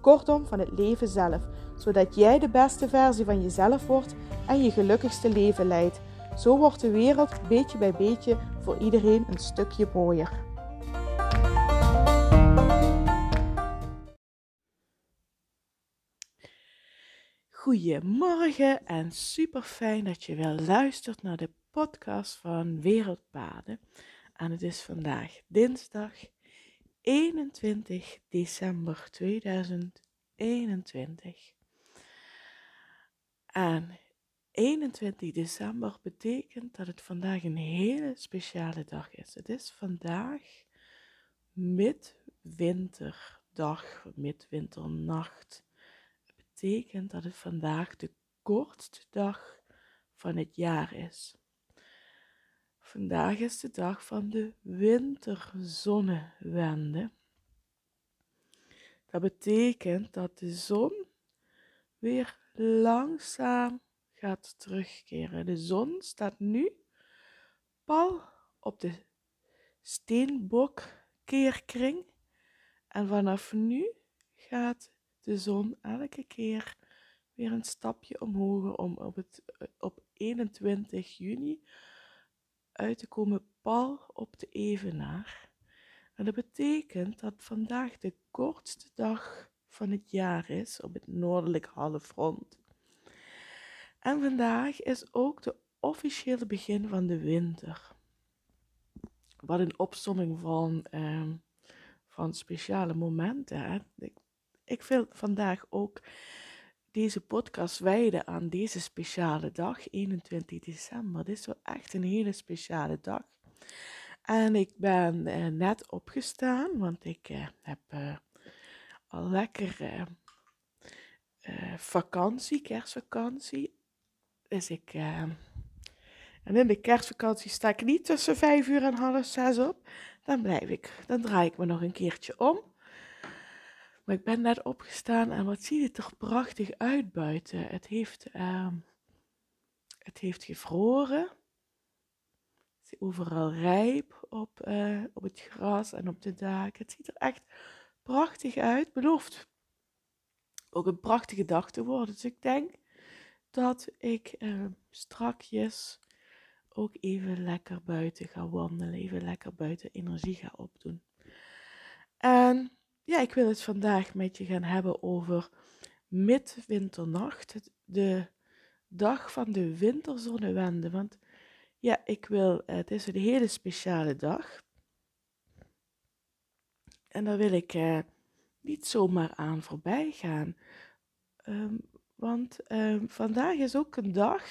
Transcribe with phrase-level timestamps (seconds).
[0.00, 1.42] kortom van het leven zelf,
[1.76, 4.14] zodat jij de beste versie van jezelf wordt
[4.46, 6.00] en je gelukkigste leven leidt.
[6.36, 10.46] Zo wordt de wereld beetje bij beetje voor iedereen een stukje mooier.
[17.50, 23.80] Goedemorgen en super fijn dat je weer luistert naar de podcast van Wereldpaden.
[24.36, 26.12] En het is vandaag dinsdag
[27.08, 31.52] 21 december 2021.
[33.46, 33.98] En
[34.50, 39.34] 21 december betekent dat het vandaag een hele speciale dag is.
[39.34, 40.42] Het is vandaag
[41.52, 45.64] midwinterdag, midwinternacht.
[46.24, 48.10] Het betekent dat het vandaag de
[48.42, 49.62] kortste dag
[50.14, 51.36] van het jaar is.
[52.88, 57.10] Vandaag is de dag van de winterzonnewende.
[59.06, 61.06] Dat betekent dat de zon
[61.98, 63.80] weer langzaam
[64.14, 65.46] gaat terugkeren.
[65.46, 66.72] De zon staat nu
[67.84, 68.22] pal
[68.58, 68.92] op de
[69.80, 72.06] steenbokkeerkring.
[72.88, 73.92] En vanaf nu
[74.34, 76.76] gaat de zon elke keer
[77.34, 79.42] weer een stapje omhoog om op, het,
[79.78, 81.62] op 21 juni
[82.78, 85.50] uit te komen pal op de evenaar.
[86.14, 91.66] En dat betekent dat vandaag de kortste dag van het jaar is op het noordelijk
[91.66, 92.58] halfrond.
[93.98, 97.96] En vandaag is ook de officiële begin van de winter.
[99.36, 101.30] Wat een opsomming van, uh,
[102.08, 103.86] van speciale momenten.
[103.98, 104.18] Ik,
[104.64, 106.00] ik wil vandaag ook
[106.98, 111.24] deze podcast wijden aan deze speciale dag, 21 december.
[111.24, 113.22] Dit is wel echt een hele speciale dag.
[114.22, 118.16] En ik ben uh, net opgestaan, want ik uh, heb uh,
[119.06, 120.06] al lekker
[121.76, 123.78] vakantie, kerstvakantie.
[124.48, 124.94] Dus ik.
[124.94, 125.36] en
[126.56, 129.88] in de kerstvakantie sta ik niet tussen vijf uur en half zes op.
[130.24, 132.67] Dan blijf ik, dan draai ik me nog een keertje om.
[134.08, 137.66] Maar ik ben net opgestaan en wat ziet het er prachtig uit buiten.
[137.66, 138.72] Het heeft, uh,
[139.98, 141.32] het heeft gevroren.
[142.82, 146.82] Het overal rijp op, uh, op het gras en op de daken.
[146.82, 147.42] Het ziet er echt
[148.02, 148.92] prachtig uit.
[148.92, 149.48] Belooft
[150.70, 152.14] ook een prachtige dag te worden.
[152.14, 152.74] Dus ik denk
[153.50, 156.00] dat ik uh, strakjes
[156.68, 158.94] ook even lekker buiten ga wandelen.
[158.94, 161.02] Even lekker buiten energie ga opdoen.
[162.16, 162.77] En
[163.08, 165.48] ja, ik wil het vandaag met je gaan hebben over
[166.08, 167.54] midwinternacht,
[167.84, 168.26] de
[168.88, 170.90] dag van de winterzonnewende.
[170.90, 171.18] Want
[171.78, 174.62] ja, ik wil, het is een hele speciale dag.
[177.08, 177.98] En daar wil ik eh,
[178.60, 180.56] niet zomaar aan voorbij gaan.
[181.46, 181.80] Um,
[182.14, 184.44] want um, vandaag is ook een dag,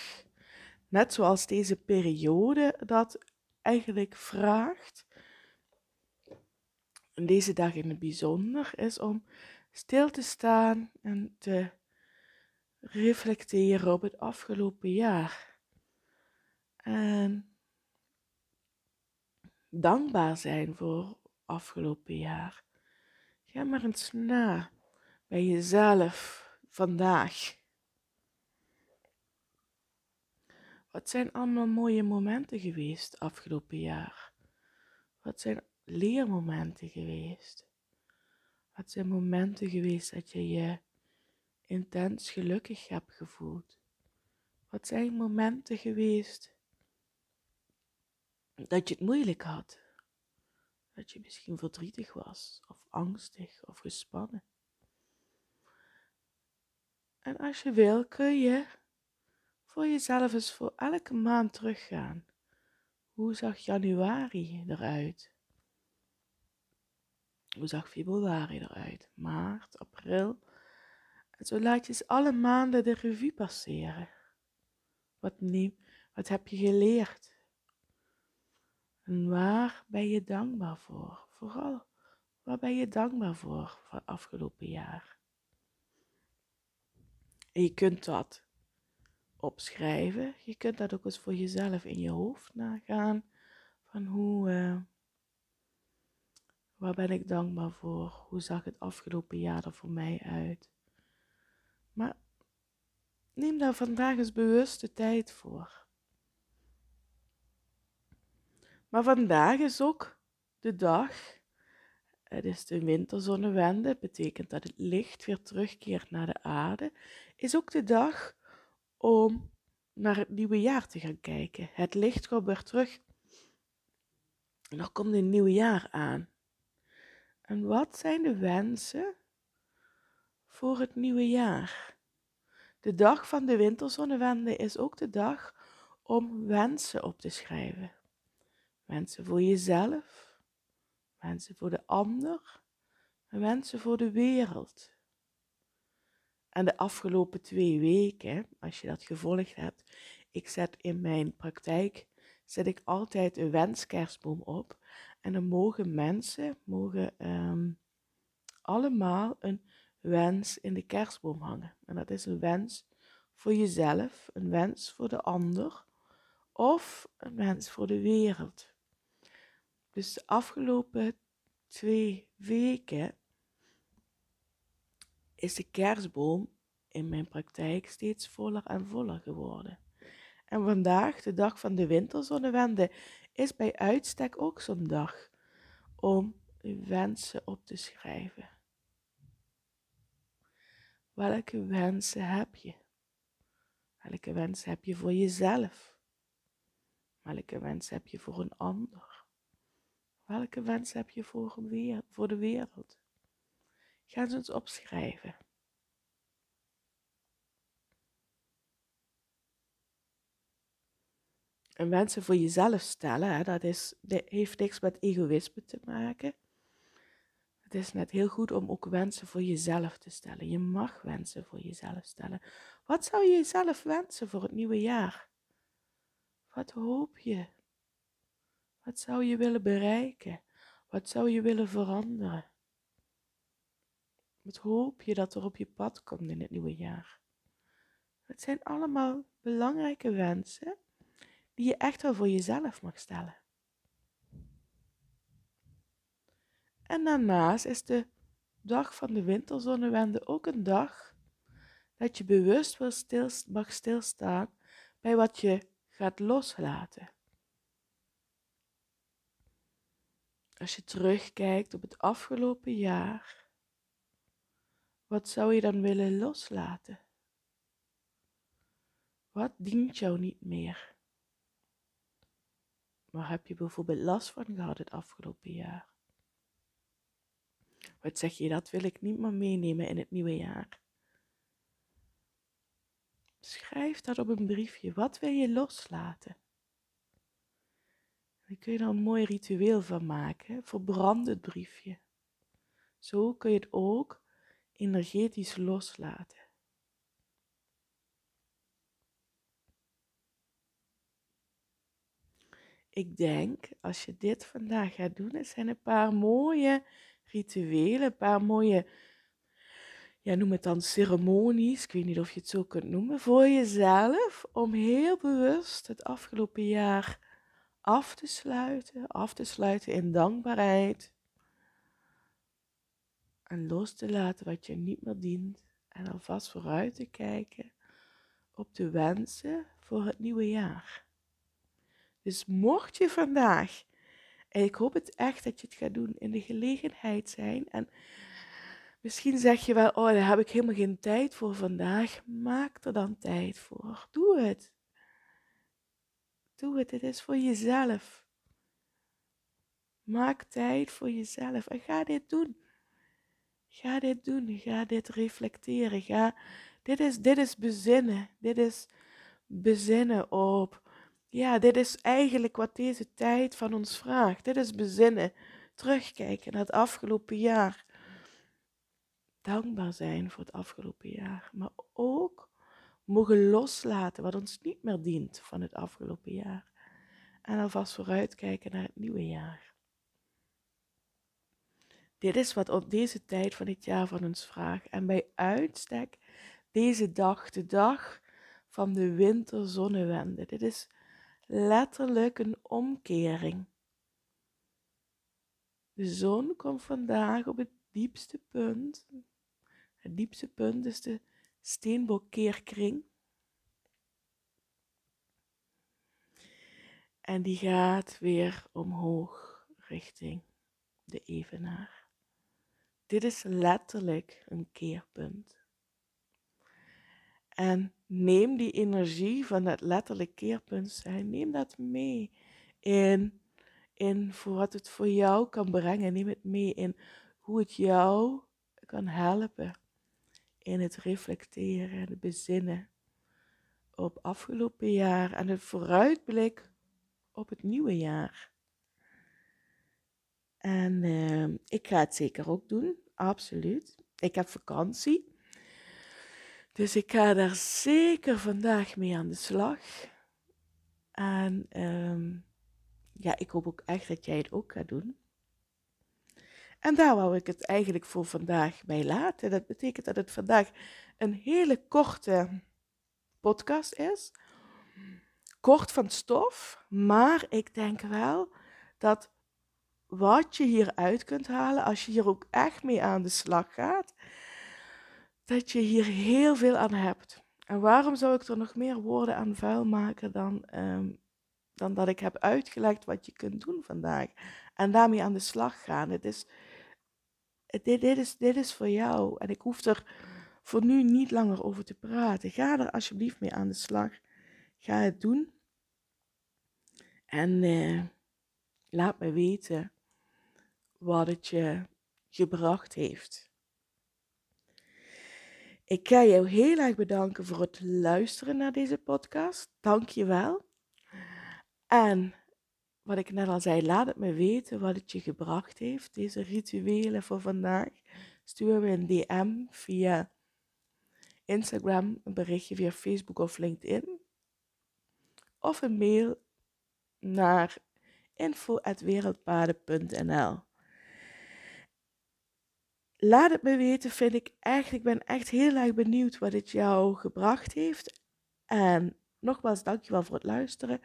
[0.87, 3.17] net zoals deze periode, dat
[3.61, 5.06] eigenlijk vraagt
[7.25, 9.23] deze dag in het bijzonder is om
[9.71, 11.71] stil te staan en te
[12.79, 15.57] reflecteren op het afgelopen jaar.
[16.77, 17.55] En
[19.69, 22.63] dankbaar zijn voor afgelopen jaar.
[23.45, 24.71] Ga maar eens na
[25.27, 27.55] bij jezelf vandaag.
[30.91, 34.31] Wat zijn allemaal mooie momenten geweest afgelopen jaar?
[35.21, 37.67] Wat zijn leermomenten geweest?
[38.75, 40.79] Wat zijn momenten geweest dat je je
[41.65, 43.79] intens gelukkig hebt gevoeld?
[44.69, 46.55] Wat zijn momenten geweest
[48.55, 49.79] dat je het moeilijk had?
[50.93, 54.43] Dat je misschien verdrietig was, of angstig, of gespannen.
[57.19, 58.65] En als je wil, kun je
[59.65, 62.25] voor jezelf eens voor elke maand teruggaan.
[63.13, 65.31] Hoe zag januari eruit?
[67.57, 69.09] Hoe zag februari eruit?
[69.13, 70.39] Maart, april.
[71.31, 74.09] En zo laat je eens alle maanden de revue passeren.
[75.19, 75.77] Wat, neem,
[76.13, 77.35] wat heb je geleerd?
[79.03, 81.27] En waar ben je dankbaar voor?
[81.29, 81.83] Vooral,
[82.43, 85.17] waar ben je dankbaar voor van afgelopen jaar?
[87.51, 88.43] En je kunt dat
[89.39, 90.35] opschrijven.
[90.43, 93.23] Je kunt dat ook eens voor jezelf in je hoofd nagaan.
[93.85, 94.77] Van hoe, uh,
[96.77, 98.25] waar ben ik dankbaar voor?
[98.29, 100.69] Hoe zag het afgelopen jaar er voor mij uit?
[101.93, 102.15] Maar
[103.33, 105.85] neem daar vandaag eens bewust de tijd voor.
[108.89, 110.17] Maar vandaag is ook
[110.59, 111.35] de dag.
[112.23, 116.91] Het is de winterzonnewende, betekent dat het licht weer terugkeert naar de aarde.
[117.35, 118.35] Is ook de dag
[118.97, 119.49] om
[119.93, 121.69] naar het nieuwe jaar te gaan kijken.
[121.73, 122.99] Het licht komt weer terug.
[124.69, 126.29] En dan komt een nieuw jaar aan.
[127.47, 129.15] En wat zijn de wensen
[130.47, 131.95] voor het nieuwe jaar?
[132.79, 135.53] De dag van de winterzonnewende is ook de dag
[136.03, 137.91] om wensen op te schrijven.
[138.85, 140.33] Wensen voor jezelf,
[141.19, 142.61] wensen voor de ander
[143.27, 144.91] en wensen voor de wereld.
[146.49, 149.83] En de afgelopen twee weken, als je dat gevolgd hebt,
[150.31, 152.07] ik zet in mijn praktijk,
[152.51, 154.77] zet ik altijd een wenskerstboom op.
[155.21, 157.71] En dan mogen mensen, mogen ehm,
[158.61, 159.61] allemaal een
[159.99, 161.75] wens in de kerstboom hangen.
[161.85, 162.87] En dat is een wens
[163.33, 165.85] voor jezelf, een wens voor de ander
[166.51, 168.67] of een wens voor de wereld.
[169.91, 171.17] Dus de afgelopen
[171.67, 173.15] twee weken
[175.35, 176.49] is de kerstboom
[176.87, 179.79] in mijn praktijk steeds voller en voller geworden.
[180.47, 182.91] En vandaag, de dag van de winterzonnewende,
[183.31, 185.29] is bij uitstek ook zo'n dag
[185.95, 188.49] om uw wensen op te schrijven.
[191.13, 192.75] Welke wensen heb je?
[194.01, 195.95] Welke wensen heb je voor jezelf?
[197.21, 199.25] Welke wensen heb je voor een ander?
[200.25, 201.57] Welke wensen heb je voor,
[202.09, 202.97] voor de wereld?
[204.05, 205.35] Ga ze eens opschrijven.
[211.77, 216.35] En wensen voor jezelf stellen, hè, dat, is, dat heeft niks met egoïsme te maken.
[217.59, 220.49] Het is net heel goed om ook wensen voor jezelf te stellen.
[220.49, 222.41] Je mag wensen voor jezelf stellen.
[222.85, 225.29] Wat zou je jezelf wensen voor het nieuwe jaar?
[226.53, 227.47] Wat hoop je?
[228.83, 230.41] Wat zou je willen bereiken?
[230.89, 232.49] Wat zou je willen veranderen?
[234.41, 237.19] Wat hoop je dat er op je pad komt in het nieuwe jaar?
[238.25, 240.77] Het zijn allemaal belangrijke wensen
[241.57, 243.35] die je echt wel voor jezelf mag stellen.
[246.83, 248.07] En daarnaast is de
[248.61, 251.15] dag van de winterzonnewende ook een dag
[251.95, 252.91] dat je bewust wil
[253.47, 254.57] mag stilstaan
[255.01, 257.13] bij wat je gaat loslaten.
[260.53, 263.47] Als je terugkijkt op het afgelopen jaar,
[265.07, 266.99] wat zou je dan willen loslaten?
[269.31, 270.96] Wat dient jou niet meer?
[273.09, 275.87] Waar heb je bijvoorbeeld last van gehad het afgelopen jaar?
[278.01, 280.79] Wat zeg je, dat wil ik niet meer meenemen in het nieuwe jaar?
[283.39, 284.93] Schrijf dat op een briefje.
[284.93, 286.37] Wat wil je loslaten?
[288.45, 290.63] Daar kun je er een mooi ritueel van maken.
[290.63, 291.99] Verbrand het briefje.
[292.99, 294.21] Zo kun je het ook
[294.75, 296.46] energetisch loslaten.
[302.97, 306.83] Ik denk, als je dit vandaag gaat doen, er zijn een paar mooie
[307.25, 308.85] rituelen, een paar mooie,
[310.21, 313.47] ja, noem het dan ceremonies, ik weet niet of je het zo kunt noemen, voor
[313.47, 317.19] jezelf, om heel bewust het afgelopen jaar
[317.81, 321.11] af te sluiten, af te sluiten in dankbaarheid.
[323.43, 327.71] En los te laten wat je niet meer dient en alvast vooruit te kijken
[328.53, 331.06] op de wensen voor het nieuwe jaar.
[332.27, 333.83] Dus mocht je vandaag,
[334.49, 337.89] en ik hoop het echt dat je het gaat doen, in de gelegenheid zijn en
[339.01, 342.93] misschien zeg je wel, oh daar heb ik helemaal geen tijd voor vandaag, maak er
[342.93, 344.07] dan tijd voor.
[344.11, 344.71] Doe het.
[346.55, 348.25] Doe het, het is voor jezelf.
[350.03, 352.57] Maak tijd voor jezelf en ga dit doen.
[353.67, 356.01] Ga dit doen, ga dit reflecteren.
[356.01, 356.35] Ga,
[356.81, 358.29] dit, is, dit is bezinnen.
[358.39, 358.87] Dit is
[359.45, 360.86] bezinnen op.
[361.29, 364.45] Ja, dit is eigenlijk wat deze tijd van ons vraagt.
[364.45, 365.33] Dit is bezinnen.
[365.75, 367.85] Terugkijken naar het afgelopen jaar.
[369.41, 371.49] Dankbaar zijn voor het afgelopen jaar.
[371.53, 372.49] Maar ook
[373.03, 376.71] mogen loslaten wat ons niet meer dient van het afgelopen jaar.
[377.41, 379.73] En alvast vooruitkijken naar het nieuwe jaar.
[382.17, 384.87] Dit is wat op deze tijd van het jaar van ons vraagt.
[384.89, 386.17] En bij uitstek
[386.71, 388.19] deze dag, de dag
[388.67, 390.45] van de winterzonnewende.
[390.45, 390.89] Dit is
[391.47, 393.65] letterlijk een omkering.
[395.93, 399.07] De zon komt vandaag op het diepste punt.
[399.97, 401.21] Het diepste punt is de
[401.61, 403.03] steenbokkeerkring.
[407.21, 410.41] En die gaat weer omhoog richting
[411.03, 412.07] de evenaar.
[413.05, 415.56] Dit is letterlijk een keerpunt.
[417.57, 422.31] En neem die energie van dat letterlijk keerpunt zijn, neem dat mee
[422.79, 423.39] in,
[423.93, 426.13] in voor wat het voor jou kan brengen.
[426.13, 426.95] Neem het mee in
[427.39, 428.41] hoe het jou
[428.85, 429.71] kan helpen
[430.57, 432.89] in het reflecteren en het bezinnen
[433.95, 436.71] op afgelopen jaar en het vooruitblik
[437.31, 438.51] op het nieuwe jaar.
[440.57, 443.95] En uh, ik ga het zeker ook doen, absoluut.
[444.19, 445.35] Ik heb vakantie.
[446.77, 449.77] Dus ik ga daar zeker vandaag mee aan de slag.
[451.11, 452.45] En um,
[453.13, 455.17] ja, ik hoop ook echt dat jij het ook gaat doen.
[456.79, 459.49] En daar wou ik het eigenlijk voor vandaag bij laten.
[459.49, 460.69] Dat betekent dat het vandaag
[461.17, 462.61] een hele korte
[463.39, 464.31] podcast is.
[465.59, 468.53] Kort van stof, maar ik denk wel
[468.97, 469.31] dat
[470.05, 474.13] wat je hieruit kunt halen, als je hier ook echt mee aan de slag gaat,
[475.47, 477.43] dat je hier heel veel aan hebt.
[477.65, 481.11] En waarom zou ik er nog meer woorden aan vuil maken dan, ehm,
[481.73, 484.27] dan dat ik heb uitgelegd wat je kunt doen vandaag?
[484.73, 486.09] En daarmee aan de slag gaan.
[486.09, 486.47] Het is,
[487.65, 489.35] dit, dit, is, dit is voor jou.
[489.37, 490.03] En ik hoef er
[490.63, 492.51] voor nu niet langer over te praten.
[492.51, 494.11] Ga er alsjeblieft mee aan de slag.
[494.77, 495.53] Ga het doen.
[497.25, 498.03] En eh,
[498.89, 499.91] laat me weten
[500.97, 501.87] wat het je
[502.29, 503.46] gebracht heeft.
[505.87, 509.69] Ik ga jou heel erg bedanken voor het luisteren naar deze podcast.
[509.79, 510.65] Dank je wel.
[511.85, 512.33] En
[513.01, 516.41] wat ik net al zei, laat het me weten wat het je gebracht heeft, deze
[516.41, 517.89] rituelen voor vandaag.
[518.43, 520.31] Stuur me een DM via
[521.45, 524.19] Instagram, een berichtje via Facebook of LinkedIn.
[525.59, 526.41] Of een mail
[527.19, 527.77] naar
[528.35, 530.66] info.wereldpaden.nl
[533.17, 534.91] laat het me weten, vind ik echt.
[534.91, 538.21] Ik ben echt heel erg benieuwd wat het jou gebracht heeft.
[538.65, 541.01] En nogmaals, dankjewel voor het luisteren.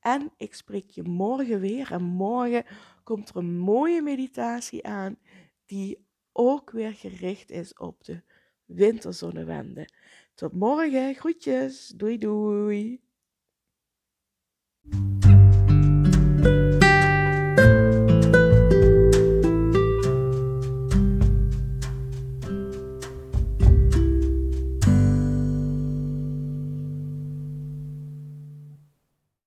[0.00, 1.92] En ik spreek je morgen weer.
[1.92, 2.64] En morgen
[3.02, 5.16] komt er een mooie meditatie aan,
[5.64, 8.22] die ook weer gericht is op de
[8.64, 9.88] winterzonnewende.
[10.34, 13.00] Tot morgen, groetjes, doei doei.